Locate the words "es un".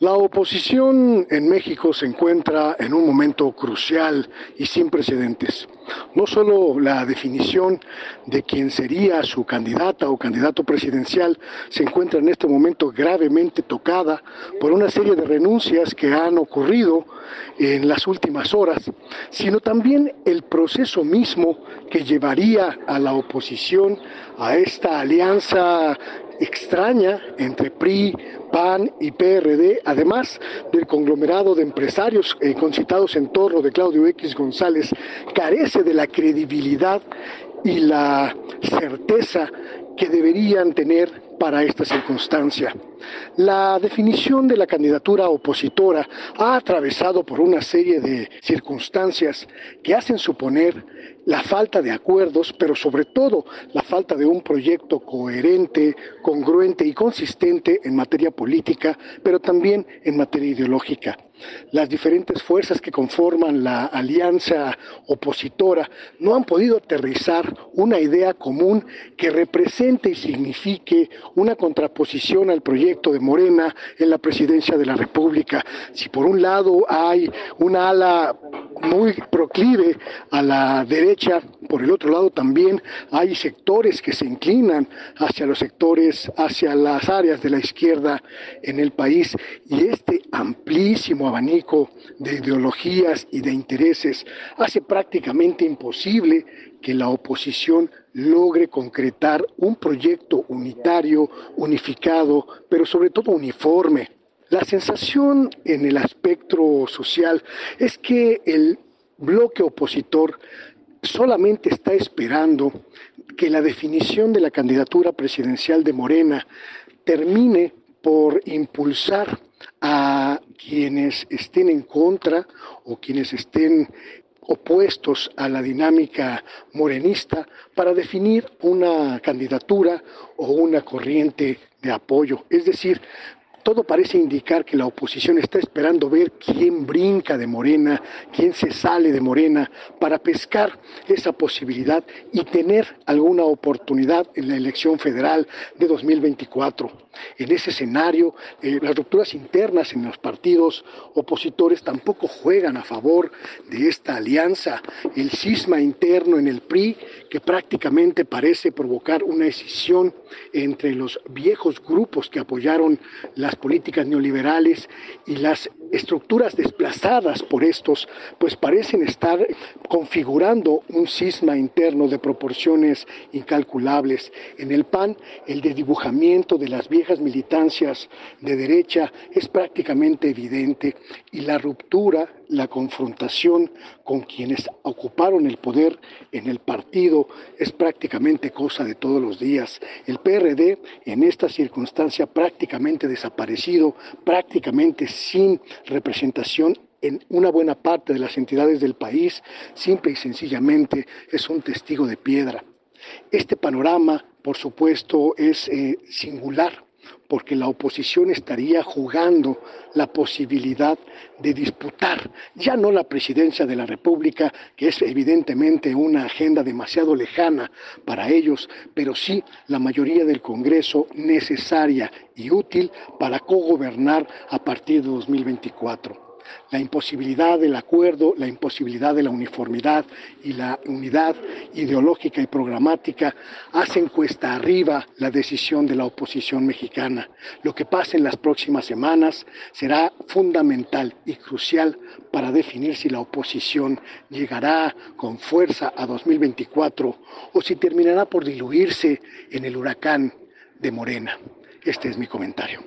201.30-201.62